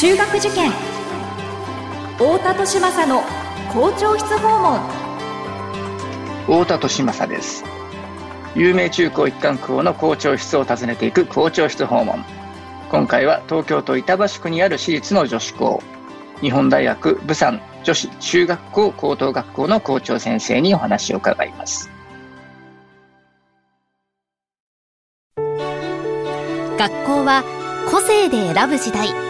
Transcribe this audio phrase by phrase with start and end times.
[0.00, 0.72] 中学受験。
[2.16, 3.22] 太田利政の
[3.70, 4.80] 校長室訪問。
[6.46, 7.62] 太田利政です。
[8.54, 12.24] 有名中高一貫校の校長室を訪ねていく校長室訪問。
[12.90, 15.82] 今回は東京都板橋区にある私立の女子校。
[16.40, 21.90] 日本大学武山女子中学校高等学校の校長先生にお話を伺います。
[25.36, 27.44] 学校は
[27.90, 29.29] 個性で選ぶ時代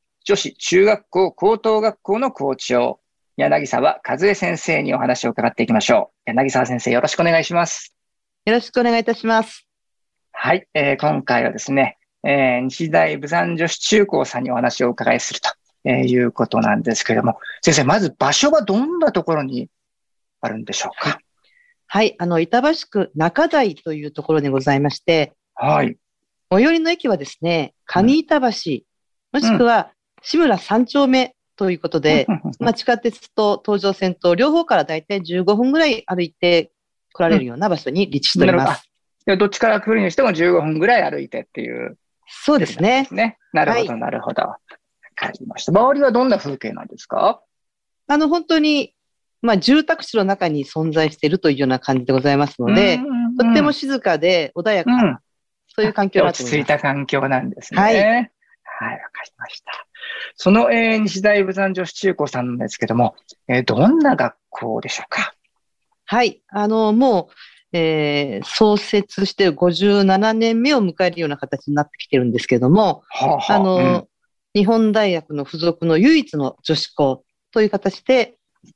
[0.23, 2.99] 女子中学校高等学校の校長
[3.37, 6.29] 柳沢和恵先生にお話を伺っていきましょう。
[6.29, 7.95] 柳沢先生よろしくお願いします。
[8.45, 9.67] よろしくお願いいたします。
[10.31, 15.49] はい、えー、今回はですね、えー、日大武山女子中高さんにお話をお伺いすると
[15.83, 19.67] えー、いうことなんですけれども、先生、まず場所はどんなところに
[20.39, 21.17] あるんでしょうか？
[21.87, 25.97] はい、あの、板橋区中台というところにございまして、はい。
[26.51, 29.91] 最寄りの駅はですね、上板橋、うん、もしくは
[30.21, 36.71] 志村三丁目ということで、うん、まあ、地下鉄と東上線と両方からだいたい15分ぐらい歩いて
[37.13, 38.89] 来られるような場所に立地しております。
[39.27, 41.97] うん、どっちから来るにしても15分ぐらい歩いてっていう、
[42.27, 43.07] そうですね。
[43.11, 43.37] ね。
[43.53, 44.55] なるほど、なるほど。
[45.21, 45.71] かりました。
[45.71, 47.41] 周りはどんな風景なんですか？
[48.07, 48.95] あの、本当に、
[49.41, 52.99] まあ、住宅地の中に存在しているというような感じでございますので、
[53.39, 55.17] とっても静かで穏やかな、うん、
[55.67, 57.79] そういう環境落ち着いた環境なんですね。
[57.79, 57.95] はい。
[57.95, 58.27] はい、わか
[59.23, 59.87] りました。
[60.35, 63.15] その、えー、西大武山女子中高さんなんですけども、
[63.47, 65.33] えー、どんな学校でしょうか？
[66.05, 66.41] はい。
[66.49, 74.07] あの、もう、えー、創設して57年目を迎えるような形になってきてるんですけども、はあはあ、あの、うん、
[74.53, 78.35] 日本大学の付属の唯一の女子校という形で、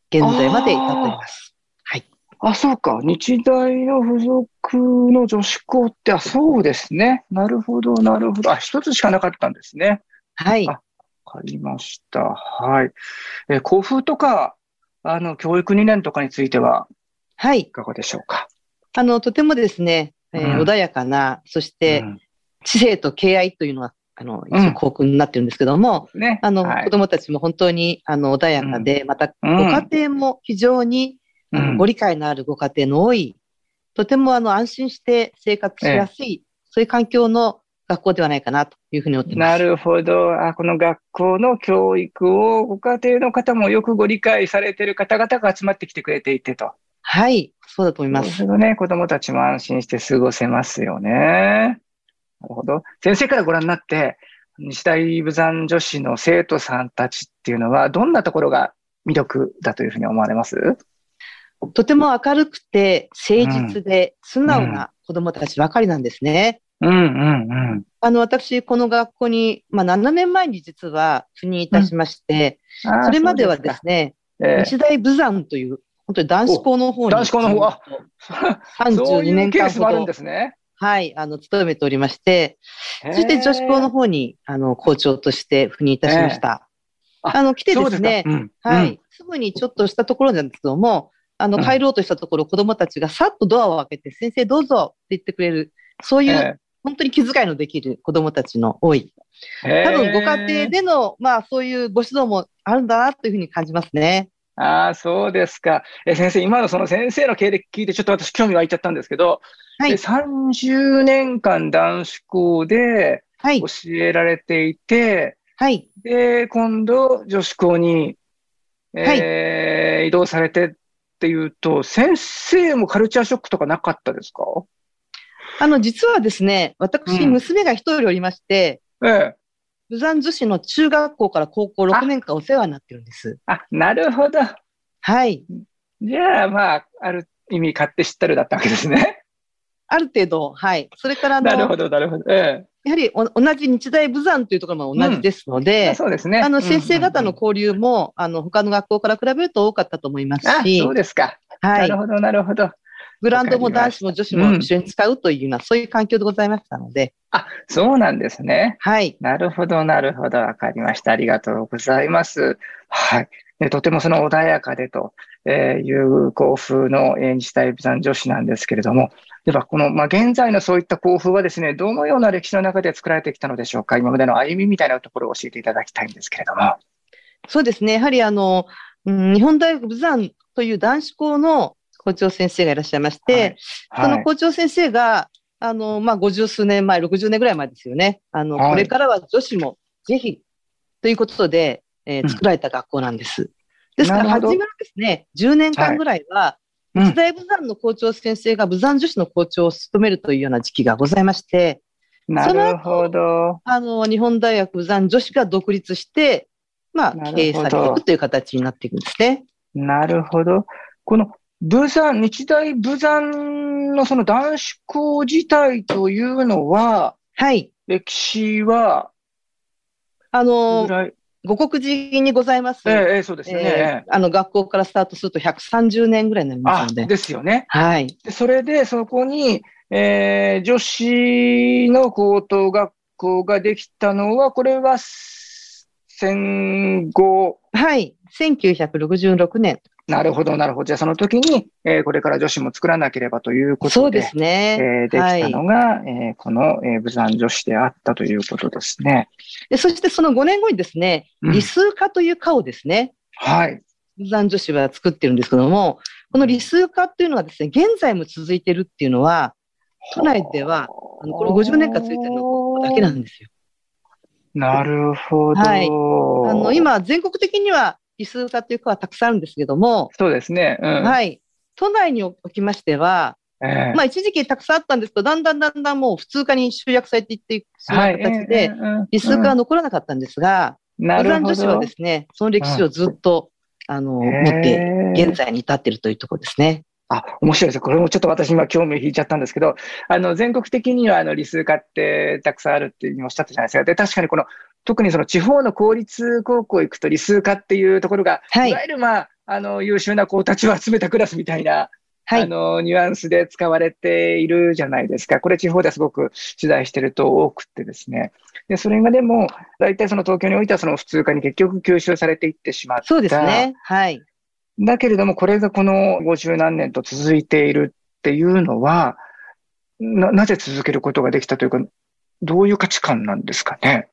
[0.10, 1.54] 現在まで至っております。
[1.84, 2.06] はい。
[2.40, 3.00] あ、そうか。
[3.04, 4.78] 日大の付属
[5.12, 7.26] の女子校って、あ、そうですね。
[7.30, 8.52] なるほど、なるほど。
[8.52, 10.02] あ、一つしかなかったんですね。
[10.36, 10.66] はい。
[10.66, 10.82] わ
[11.26, 12.22] かりました。
[12.22, 12.92] はい。
[13.50, 14.56] え校風とか、
[15.04, 16.88] あの、教育理念とかについては、
[17.36, 17.62] はい。
[17.62, 18.48] いかがでしょうか？
[18.96, 22.22] あの、とてもですね、えー、うん、穏やかな、そして、うん、
[22.64, 31.18] 知性と敬愛というのがあの、一応校訓になってるんですけども、うん、ね、あの、はい、子供たちも本当に、あの、穏やかで、うん、また、ご家庭も非常に、
[31.52, 33.36] うん、ご理解のあるご家庭の多い、
[33.94, 39.60] とても、あの、安心して生活しやすい、ええ、そういう環境の学校ではないかなというふうに思ってます。
[39.60, 40.34] なるほど。
[40.34, 46.72] あこの学校の教育をご家庭の方もよくご理解されている方々が集まってきてくれていてと。
[47.02, 48.30] はい、そうだと思います。
[48.30, 51.12] そうするとね、子供たちも安心して過ごせますよね。
[52.42, 52.82] なるほど。
[53.04, 54.18] 先生からご覧になって、
[54.58, 58.74] 日大武山女子の生徒さんたちっていうのは、どんなところが
[59.08, 60.78] 魅力だというふうに思われます？
[61.74, 66.62] とても明るくて、誠実で、素直な子供たちばかりなんですね。
[66.90, 67.84] うんうんうん。
[68.02, 77.12] あの、私、この学校に、まあ、7年前に実は赴任いたしまして、うん、それまではですね、すえー、日大武山という、本当に男子校の方に。
[77.12, 77.82] 男子校の方、あ、
[78.80, 79.88] 32年間ほど。
[79.88, 80.56] あるんですね。
[80.78, 82.58] はい、あの、勤めておりまして、
[83.02, 86.68] そして女子校の方に、あの、校長として赴任いたしました。
[87.22, 95.74] あの、来てですね、うん、はい、うん、すぐにちょっとしたところなんですけども、あの、帰ろうとしたところ、うん、子供たちがさっとドアを開けて、先生どうぞって言ってくれる、
[96.04, 99.12] そういう、本当に気遣いのできる子供たちの多い。
[99.64, 104.30] 多分ご家庭での、まあそういうご指導もあるんだなというふうに感じますね。
[104.56, 105.84] ああ、そうですか。
[106.06, 109.42] え、先生、今のその先生の経歴聞いて、ちょっと私興味湧いちゃったんですけど、
[109.80, 115.90] はい、30年間男子校で教えられていて、はい。
[116.04, 118.16] で、今度女子校に、
[118.96, 120.72] えー、はい、移動されてっ
[121.20, 124.44] ていうと、先生もカルチャーショックとかなかったですか？
[125.60, 129.36] あの、実はですね、私、娘が一人おりまして、うん、ええ。
[129.90, 133.38] 武山女子の中学校から高校6年間お世話になってるんです。
[133.46, 134.40] あ、なるほど。
[135.02, 135.46] はい。
[136.02, 139.22] じゃあ、まあ、ある意味、買って知ったるだったわけですね。
[139.88, 140.90] ある程度、はい。
[140.98, 142.24] それからなるほど、なるほど。
[142.28, 146.42] ええ、やはりお同じ日大武山というところも同じですので、うん、そうですね。
[146.42, 150.80] あの、先生方の交流も、あの、他の学校から比べると多かったと思いますし。
[150.80, 151.38] そうですか。
[151.62, 151.90] はい。
[151.90, 152.72] なるほど、なるほど。
[153.26, 157.16] グラウンドも男子も女子も一緒に使うというような、うん、そういう環境でございましたので。
[157.32, 158.78] あ、そうなんですね。
[158.80, 159.18] はい。
[159.20, 160.38] なるほど、なるほど。
[160.38, 161.14] わかりました。
[161.14, 162.60] ありがとうございます。
[162.88, 163.30] はい。
[163.60, 165.14] でとてもその穏やかでと
[165.50, 169.10] いう甲府の日大武山女子なんですけれども、
[169.44, 173.98] では、この、まあ、現在のそういった甲府はですね、どのような歴史の中で作られてきたのでしょうか。
[173.98, 176.76] 今までの歩みみたいなところを教えていただきたいんですけれども。
[177.48, 177.94] そうですね。
[177.94, 178.68] やはりあの、
[179.06, 183.58] うん、日本大学武山という男子校の校長先生がいらっしゃいまして、
[183.90, 185.30] はい、その校長先生が、
[185.60, 188.22] あの、まあ、50数年前、60年ぐらい前ですよね。
[188.32, 190.42] あの、はい、これからは女子もぜひ、
[191.02, 193.42] ということで、えー、作られた学校なんです。
[193.42, 193.50] うん、
[193.98, 196.58] ですから、初めはですね、10年間ぐらいは、
[196.94, 201.82] 日大武山の校長先生が武山女子の校長を務めるというような時期がございまして、
[202.28, 203.62] なるほど。
[203.64, 206.48] あの、日本大学武山女子が独立して、
[206.94, 209.44] まあ、経営されていくという形になっていくんですね。
[209.74, 210.66] なるほど。
[211.04, 211.32] この
[211.68, 217.72] 武山、日大武山のその男子校自体というのは、はい。
[217.88, 219.10] 歴史は、
[220.30, 220.88] あの、
[221.44, 222.88] 五国寺にございます。
[222.88, 227.08] ええそうですね、えー、あの、学校からスタートすると130年ぐらいになりますので。
[227.08, 227.66] ですよね。
[227.70, 228.16] はい。
[228.24, 237.60] でそれで、そこに、えー、女子の高等学校ができたのは、これは戦後。
[237.74, 238.16] はい。
[238.40, 239.82] 1966年。
[240.08, 240.86] なるほど、なるほど。
[240.86, 244.78] じゃあその時に、えー、これから女子も作らなければということで、そうですね。
[244.80, 249.30] えー、できたのが、はい、えー、この、えー、武山女子であったということですね。
[249.70, 253.14] でそしてその5年後にですね、理数科という科をですね、
[253.44, 253.82] うん、はい。
[254.18, 256.00] 武山女子は作ってるんですけども、
[256.32, 259.56] この理数科っていうのはですね、現在も続いてるっていうのは、
[260.14, 260.88] 都内では、
[261.22, 263.50] あのこの50年間続いてるのだけなんですよ。
[264.54, 265.60] なるほど。
[265.60, 265.88] はい。
[265.88, 270.78] あの、今、全国的には理数科という科はたくさんあるんですけども、そうですね。
[270.82, 271.42] うん、はい。
[271.76, 278.72] 都内におきましては、えー、まあ一時期たくさんあったんですけど、だんだんだんだんもう普通科に集約されていってしまう形で、
[279.12, 281.48] 理数科は残らなかったんですが、なるほど。
[281.48, 283.50] 女子はですね、その歴史をずっと、
[283.90, 286.84] うん、あの、持って、現在に至っているというところですね。
[287.08, 287.80] あ、面白いです。
[287.80, 289.76] これもちょっと私今興味引いちゃったんですけど、
[290.08, 293.84] あの、全国的にはあの、理数科ってたくさんあるっていうふうにおっしゃったじゃないですか。
[293.84, 294.46] で、確かにこの
[294.86, 301.90] 特にその地方の公立高校行くと理数科っていうところが、はい、いわゆるまあ、あの、優秀な子たちを集めたクラスみたいな、
[302.26, 305.40] はい、あの、ニュアンスで使われているじゃないですか。
[305.40, 308.32] これ地方ではすごく取材してると多くてですね。
[308.68, 309.48] で、それがでも、
[309.80, 313.06] 大体その東京においてはその普通科に結局吸収されていってしまった。
[313.06, 313.76] そうですね。
[313.84, 314.22] はい。
[314.80, 319.18] だけれども、これがこの50何年と続いているっていうのは、
[320.00, 321.80] な、なぜ続けることができたというか、
[322.42, 324.10] どういう価値観なんですかね？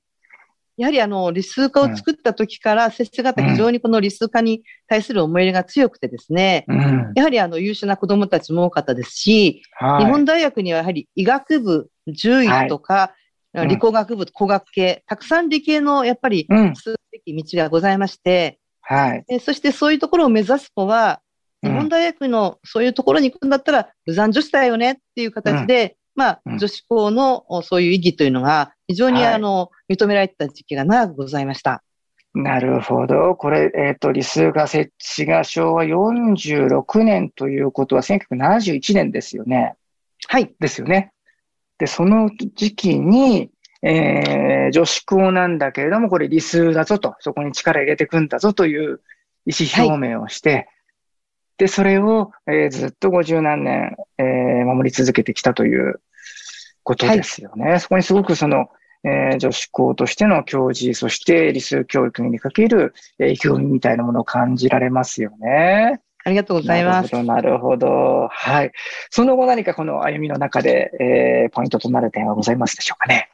[0.76, 13.14] やはりあの、理数化を作った時から、先生方非常にこの理数化に対する思い入れが強くてですね、うん、やはりあの、優秀な子供たちも多かったですし、はい、日本大学にはやはり医学部、獣医とか、
[13.52, 19.40] はい、理工学部、工学系、たくさん理系のやっぱり進むべき道がございまして、はい。
[19.40, 21.20] そしてそういうところを目指す子は、
[21.62, 31.82] 日本大学のそういうところに行くんだったら、武山女子だよねっていう形で、まあ、女子校のそういう意義というのが、非常にあの、認められてた時期が長くございました。
[32.34, 33.34] なるほど。
[33.36, 39.76] これ、えっ、ー、と、理数が設置が昭和46年ということは1971年ですよね。
[40.28, 40.54] はい。
[40.60, 41.12] ですよね。
[41.78, 43.50] で、その時期に、
[43.82, 49.00] えー、女子校なんだけれども、これ理数だぞと、そこに力入れてくんだぞという
[49.46, 50.66] 意思表明をして、はい、
[51.58, 56.00] で、それを、えー、ずっと50何年、えー、守り続けてきたという
[56.82, 57.70] ことですよね。
[57.70, 58.68] はい、そこにすごくその、
[59.04, 66.00] えー、女子校としての教示、そして理数教育にかける、えー、意気込みみたいなものを感じられますよね。
[66.24, 67.12] ありがとうございます。
[67.12, 68.28] なるほど、なるほど。
[68.30, 68.72] はい。
[69.10, 73.30] その後何かこの歩みの中で、えー、ポイントとなる点はございますでしょうかね。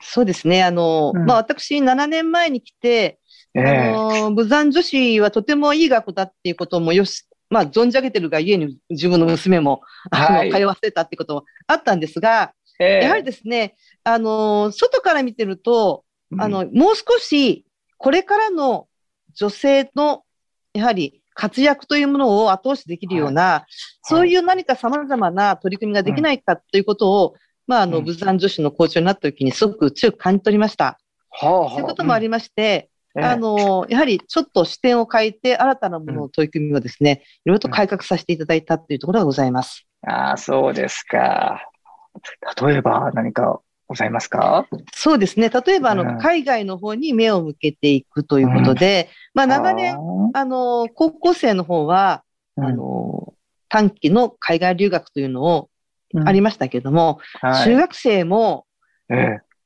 [0.00, 0.64] そうですね。
[0.64, 3.18] あの、うん、まあ私7年前に来て、
[3.54, 16.04] えー、あの、武山女子はとてもいい学校だっていうこともよし、まあ存じ上げてるが家に自分の娘も、あの、通わせたってこともあったんですが、えー、やはりですね、あの、外から見てると、
[16.38, 17.64] あの、もう少し、
[17.98, 18.88] これからの
[19.34, 20.24] 女性の、
[20.74, 30.98] やはり活躍というものを後押しできるような、はい、そういう何か様々な取り組みができないかということを、うん、まあ、あの、武山女子の校長になった時にすごく強く感じ取りました。
[31.30, 39.86] はあ、そういうこともありまして、うん、あの、やはりちょっと視点を変えて、新たなものの取り組みをですね、いろいろと改革させていただいたというところがございます。
[40.06, 41.62] ああ、そうですか。
[42.62, 44.66] 例えば何かございますか？
[44.94, 45.48] そうですね。
[45.48, 49.96] 例えば、あの、海外の方に目を向けていくということで、うん、まあ、長年、
[50.34, 52.24] あの、高校生の方は、
[52.56, 53.34] あの、
[53.68, 55.68] 短期の海外留学というのを
[56.24, 58.66] ありましたけども、うんはい、中学生も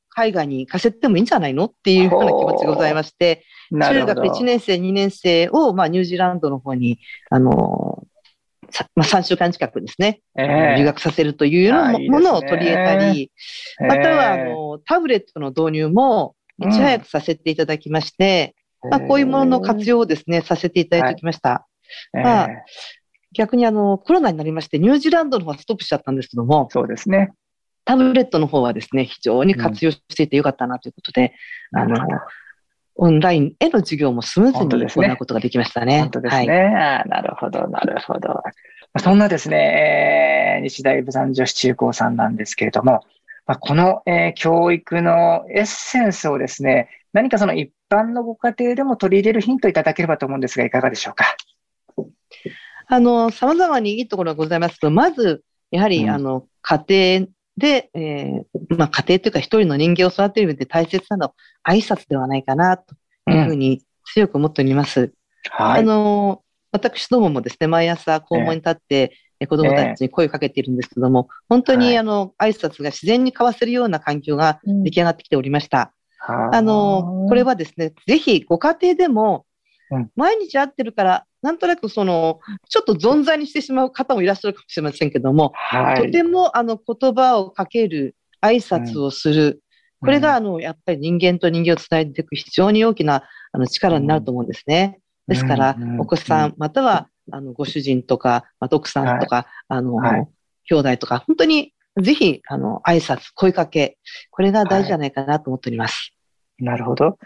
[0.09, 8.00] 海外に行かせてもいいんじゃないのっていうような気持ちがございまして、中学1年生、2年生を、まあ、ニュージーランドの方に、あの
[8.95, 13.31] まあ、3週間近くですね、えー、留学させるというようなものを取り入れたり、
[13.81, 21.67] えー、またはあのタブレットの導入もいち早くさせていただきまして、うん、まあ、こういうものの活用をですね、させていただいてきました。
[22.13, 22.49] はい、まあ、
[23.33, 27.31] 逆にあのコロナになりまして、ニュージーランドの方はストップしちゃったんですけども、そうですね。
[27.85, 31.33] タブレットの方はですね、非常に活用していてよかったなということで、
[31.73, 32.07] うん、あの、
[32.95, 36.01] オンラインへの授業もスムーズに行うことができましたね。
[36.01, 36.47] 本当ですね。
[36.47, 38.41] はい、なるほど、なるほど。
[38.99, 43.01] そんなですね、えー、日大部山女子中高さんなんですけれども、
[43.47, 51.25] まあ、この、えー、教育のエッセンスをですね、何かその一般のご家庭でも取り入れるヒントいただければと思うんですが、いかがでしょうか？
[52.87, 56.85] あの、様々にいいところがございますと、まず、やはり、うん、あの、家
[57.21, 57.27] 庭
[57.57, 61.33] で、えー、まあ、家庭というか一人の人間を育てる上で大切なのは
[61.67, 62.95] 挨拶ではないかな、と
[63.29, 65.01] いうふうに強く思っております。
[65.01, 65.11] うん、
[65.49, 65.81] はい。
[65.81, 75.93] あの、私どももですね、毎朝校門に立って、えー、子供たちに声をかけているんですけども、本当に、あの、挨拶が自然に交わせるような環境が出来上がってきておりました。
[76.27, 79.45] うん、あの、これはですね、ぜひご家庭でも、
[80.15, 89.45] 毎日会ってるから、なんとなくその、ちょっと存在にしてしまう方もいらっしゃるかもしれませんけども、はい、とてもあの言葉をかける、挨拶をする、
[90.01, 94.99] うん、これがあの、やっぱり人間と人間をつないでいく非常に大きなあの力になると思うんですね。
[95.27, 100.27] ですから、お子さん、または、あの、ご主人とか、また奥さんとか、はい、あの、はい、
[100.65, 103.97] 兄弟とか、本当に、ぜひ、あの、挨拶、声かけ、
[104.31, 106.13] これが大事じゃないかなと思っております。
[106.57, 107.17] なるほど。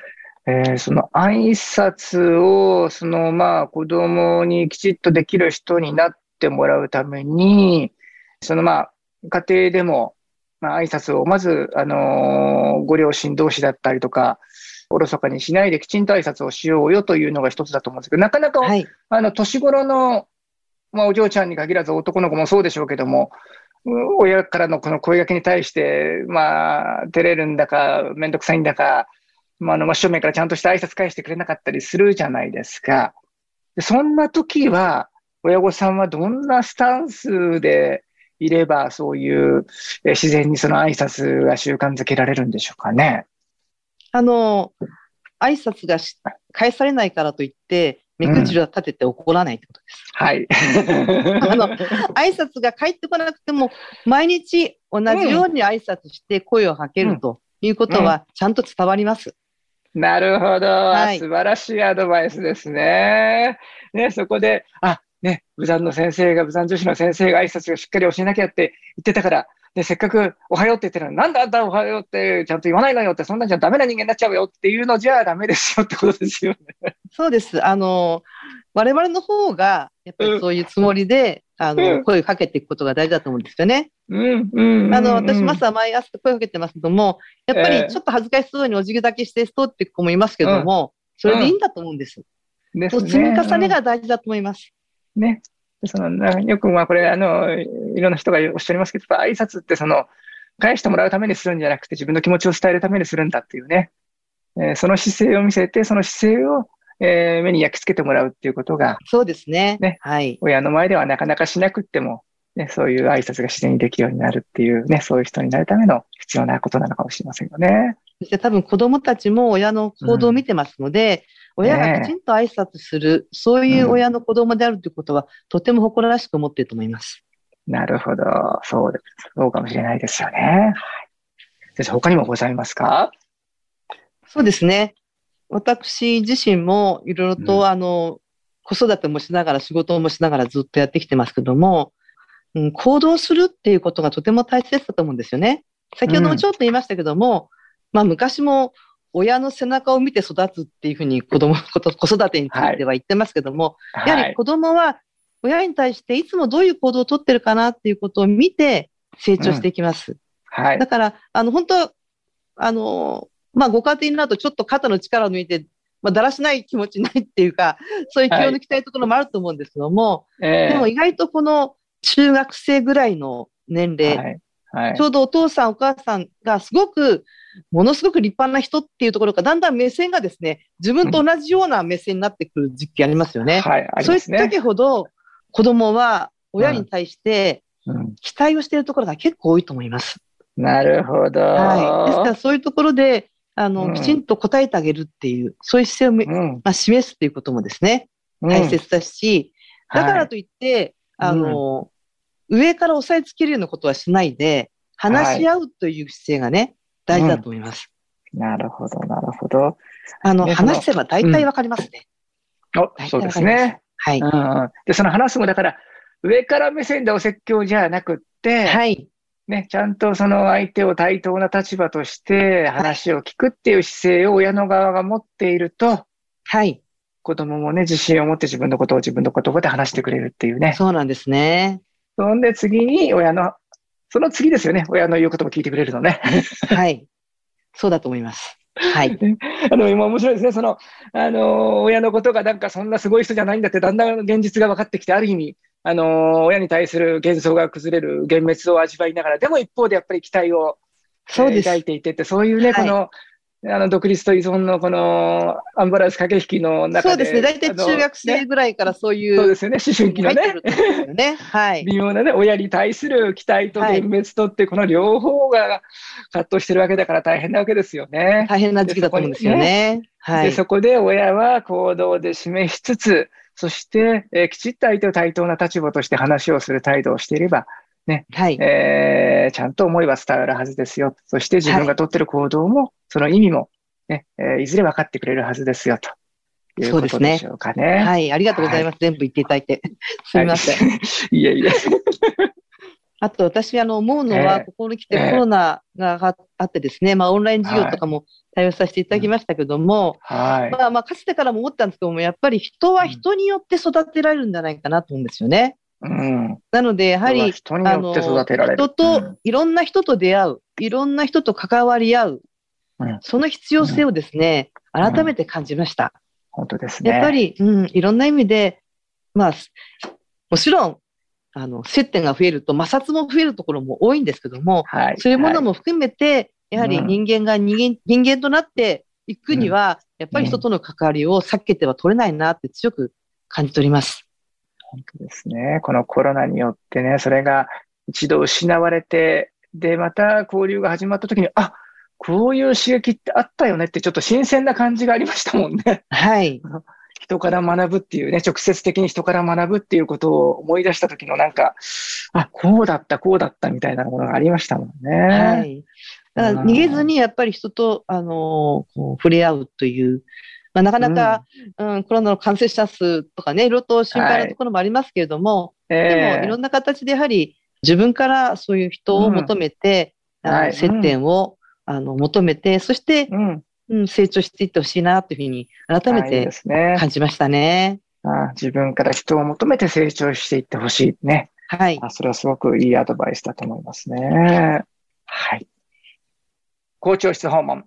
[0.48, 7.92] えー、その挨拶を、そのまあ子供にきちっとできる人になってもらうために、
[8.42, 8.92] そのまあ
[9.30, 10.16] 家庭でも、
[10.62, 14.40] まあ挨拶をまず、あのー、ご両親同士だったりとか、
[14.90, 20.28] おろそかにしないできちんと挨拶をしようよというのが一つだと思うんですけど、なかなか、はい、あの、年頃の、
[20.92, 23.32] まあお嬢ちゃんに限らず男の子もそうでしょうけども、
[24.20, 29.08] 親からのこの声掛けに対して、まあ、照れるんだか、めんどくさいんだか、
[29.60, 33.14] まあ、あの、真正面からちゃんとした挨拶返してくれなかったりするじゃないですか。
[33.76, 35.10] でそんな時は、
[35.44, 38.04] 親御さんはどんなスタンスで
[38.40, 39.66] いれば、そういう
[40.04, 43.28] え自然にその挨拶が習慣づけられるんでしょうかね？
[44.12, 44.72] あの、
[45.40, 45.98] 挨拶が
[46.52, 50.14] 返されないからといって、目くじら立てて怒らないってことです。
[50.20, 50.48] うん、はい。
[51.52, 51.68] あの、
[52.16, 53.72] 挨拶が返ってこなくても、
[54.06, 59.36] 毎日同じように挨拶して声をかけるということは、ちゃんと伝わります。
[59.96, 63.58] なるほど、はい、素晴らしいアドバイスですね。
[63.94, 76.52] ね、そこで、あ、ね、武山の先生が、武山女子の先生が挨拶をしっかり教えなきゃって言ってたから、で、せっかくおはようって言ってるのに、なんだあんたおはようってちゃんと言わないのよって、そんなんじゃダメな人間になっちゃうよっていうのじゃダメですよってことですよ
[76.84, 76.96] ね。
[77.12, 77.66] そうです。
[77.66, 78.24] あの、
[78.74, 83.92] 我々の方が、やっぱりそういうつもりで、うん、あの、うん、声をかけていくことが大事だと思うんですよね。
[84.08, 92.22] うん、うん、あの、私、まずは毎朝声をかけてますけども、やっぱりちょっと恥ずかしそうにお辞儀だけして通っていく子もいますけども、それでいいんだと思うんです。
[92.74, 94.72] です、ね、積み重ねが大事だと思います。
[95.16, 95.42] ね。
[95.88, 100.06] そのよくまあこれあのいろんな人がおっしゃいますけど挨拶ってその
[100.60, 103.92] 返してもらうためにするんじゃなくて自分の気持ちを伝えるためにするんだっていうね、
[104.58, 106.68] えー、その姿勢を見せてその姿勢を
[107.00, 109.78] えー、目に焼き付けてもらうっていうことが、そうですね。
[109.82, 109.98] ね。
[110.02, 110.38] はい。
[110.42, 112.24] 親の前ではなかなかしなくっても、
[112.56, 117.98] ね、そういう挨拶が自然にできるようになるっていうね、そういう人になるための必要なことなのかもしれませんよね。
[118.20, 121.26] そして多分子供たちも親の行動を見てますので、
[121.58, 127.26] うん、親がきちんと挨拶する、ね、そういう親の子供であるということは、とても誇らしく思っていると思います。
[127.68, 128.24] なるほど。
[128.64, 129.04] そうです。
[129.36, 130.38] そうかもしれないですよね。
[130.38, 130.74] はい。
[131.76, 133.12] 先生、他にもございますか？
[134.28, 134.96] そうですね。
[135.50, 138.20] 私自身もいろいろと、あの、
[138.64, 141.94] 子育てもしながら仕事もしながらずっとやってきてますけども、
[142.56, 145.64] うん、行動するっていうことがとても大切だと思うんですよね。
[145.96, 147.48] 先ほどもちょっと言いましたけども、うん、
[147.94, 148.74] まあ昔も
[149.14, 155.00] 親の背中を見て育つっていうふうに子供、 子育てについては言ってますけども、はい、やはり子供は
[155.44, 160.14] 親に対していつもどういう行動をとってるかなっていうことを見て成長していきます。
[160.58, 160.80] うん、はい。
[160.80, 161.94] だから、あの、本当
[162.56, 165.66] あの、まあ、ご家庭になるとちょっと肩の力を抜いて、
[166.02, 167.78] まあ、だらしない気持ちないっていうか、
[168.10, 174.40] そういう気を抜きたいところもあると思うんですけども、はい、でも意外とこの中学生ぐらいの年齢、はい
[174.72, 177.24] はい、ちょうどお父さんお母さんがすごく、
[177.72, 183.62] ものすごく立派な人っていうところが、だんだん目線がですね、自分と同じような目線になってくる時期ありますよね。
[183.62, 185.08] はい、ね、そういう時ほど
[185.52, 187.64] 子供は親に対して
[188.22, 190.20] 期待をしているところが結構多いと思います。
[190.58, 191.40] なるほど。
[191.40, 192.12] はい。
[192.12, 198.10] ですからそういうところで、あの、うん、きちんと答えてあげるっていう、そういう姿勢を、うん、まあ、示すっていうこともですね、
[198.42, 199.54] 大切だし、
[199.94, 201.90] だからといって、はい、あの、
[202.50, 207.90] 上から押さえつけるようなことはしないで、話し合うという姿勢がね、大事だと思います。
[208.34, 209.78] なるほど、なるほど。
[210.22, 212.08] あの、話せば大体わかりますね。
[212.78, 213.82] お、そうですね。
[213.98, 214.72] はい、うん。
[214.86, 215.78] で、その話すも、だから、
[216.22, 219.08] 上から目線でお説教じゃなくって、はい。
[219.48, 226.06] ね、ちゃんとその相手を対等な立場として話を聞くっていう姿勢を親の側が持っていると、
[226.46, 226.82] はい。
[227.22, 230.74] 子供もね、自信を持って自分のことを自分の言葉で話してくれるっていうね。
[230.74, 231.82] そうなんですね。
[232.18, 233.54] そんで次に親の、
[234.10, 234.84] その次ですよね。
[234.90, 236.22] 親の言うことも聞いてくれるのね。
[236.70, 237.06] はい。
[237.74, 238.58] そうだと思います。
[238.76, 239.18] はい。
[239.72, 240.52] あの、今面白いですね。
[240.52, 240.78] その、
[241.14, 245.58] あの、親のことがなんかそんなすごい人じゃないんだって、だんだん現実が分かってきて、ある意味、
[245.88, 250.80] あの、親に対する幻想が崩れる幻滅を味わいながら、でも一方でやっぱり期待を、
[251.28, 251.66] そうです。
[251.66, 253.10] 抱いていてって、そういうね、はい、この、
[253.72, 257.10] あの、独立と依存のこの、アンバランス駆け引きの中で。
[257.10, 257.42] そうですね。
[257.42, 259.78] 大体中学生ぐらいからそういう、ね、そうですよね。
[259.86, 260.56] 思春期のね。
[261.14, 261.36] ね。
[261.36, 261.86] はい。
[261.86, 265.84] 微妙なね、親に対する期待と幻滅とって、この両方が
[266.32, 268.48] 葛藤してるわけだから大変なわけですよね。
[268.50, 270.02] 大変な時期だと思うんですよね。
[270.18, 270.48] はい。
[270.48, 277.66] で、そこで親は行動で示しつつ、そして、えー、きちっと相手を対等な立場として話をする態度をしていれば、
[278.08, 281.16] ね、はい、えー、ちゃんと思いは伝わるはずですよ。
[281.26, 283.70] そして自分が取っている行動も、はい、その意味も、
[284.10, 286.12] ね、えー、いずれ分かってくれるはずですよ、と。
[286.82, 287.84] いうことでしょうかね。
[287.84, 288.94] ねはい、ありがとうございます。
[288.94, 289.82] はい、全部言っていただいて。
[290.26, 290.90] すみません。
[291.32, 291.70] いえいえ。
[293.22, 305.76] あと私、あの、思うのは、ここに来てコロナがあってですね、まあ、オンライン授業とかも対応させていただきましたけども、はい、まあ、まあ、かつてからも思ったんですけども、やっぱり人は人によって育てられるんじゃないかなと思うんですよね。
[306.02, 308.78] うん、なので、やはり、人によって育てられる。
[308.78, 312.42] 人と、いろんな人と出会う、いろんな人と関わり合う、
[313.00, 316.14] うん、その必要性をですね、改めて感じました。
[316.52, 317.10] 本当ですね。
[317.10, 318.82] やっぱり、うん、いろんな意味で、
[319.34, 319.54] まあ、
[320.50, 320.98] もちろん、
[321.54, 333.14] あの、接点が増えると摩擦も増えるところも多いんですけども、はい、そういうものも含めて、やはり人間が人間,、人間となっていくには、やっぱり人との関わりを避けては取れないなって強く
[333.48, 334.28] 感じております。
[334.80, 335.80] 本当ですね。
[335.82, 337.68] このコロナによってね、それが
[338.08, 341.74] 一度失われて、で、また交流が始まった時に、あ
[342.18, 346.06] こういう刺激ってあったよねってちょっと新鮮な感じがありましたもんね。
[346.10, 346.62] はい。
[347.22, 351.74] 人から学ぶっていうね、直接的に人から学ぶっていうことを思い出した時のなんか、
[352.34, 355.18] あ、こうだった、こうだったみたいなものがありましたもんね。
[355.18, 355.84] はい。
[356.36, 360.22] だから逃げずにやっぱり人と、あのー、触れ合うという、
[360.74, 361.46] まあ、なかなか、
[361.78, 376.50] うん、うん、コロナの感染者数とかね、いろいろと心配なところもありますけれども、はい、でもいろんな形でやはり自分からそういう人を求めて、うん、あの接点を、うん、あの求めて、そして、うんうん、成長していってほしいなというふうに改めて
[376.98, 378.02] 感じましたね。
[378.24, 381.52] あ自分から人を求めて成長していってほしいね。
[381.68, 382.00] はい。
[382.02, 384.84] あそれはすごくいいアドバイスだと思いますね。
[385.26, 385.68] はい。
[387.06, 387.86] 校長室訪問。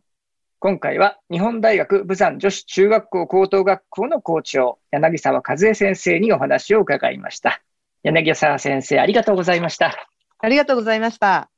[0.60, 7.60] 今回は日本大学武山女子中学校高等学校の校長、柳沢和恵先生にお話を伺いました。
[8.04, 9.92] 柳沢先生、ありがとうございました。
[10.38, 11.50] ありがとうございました。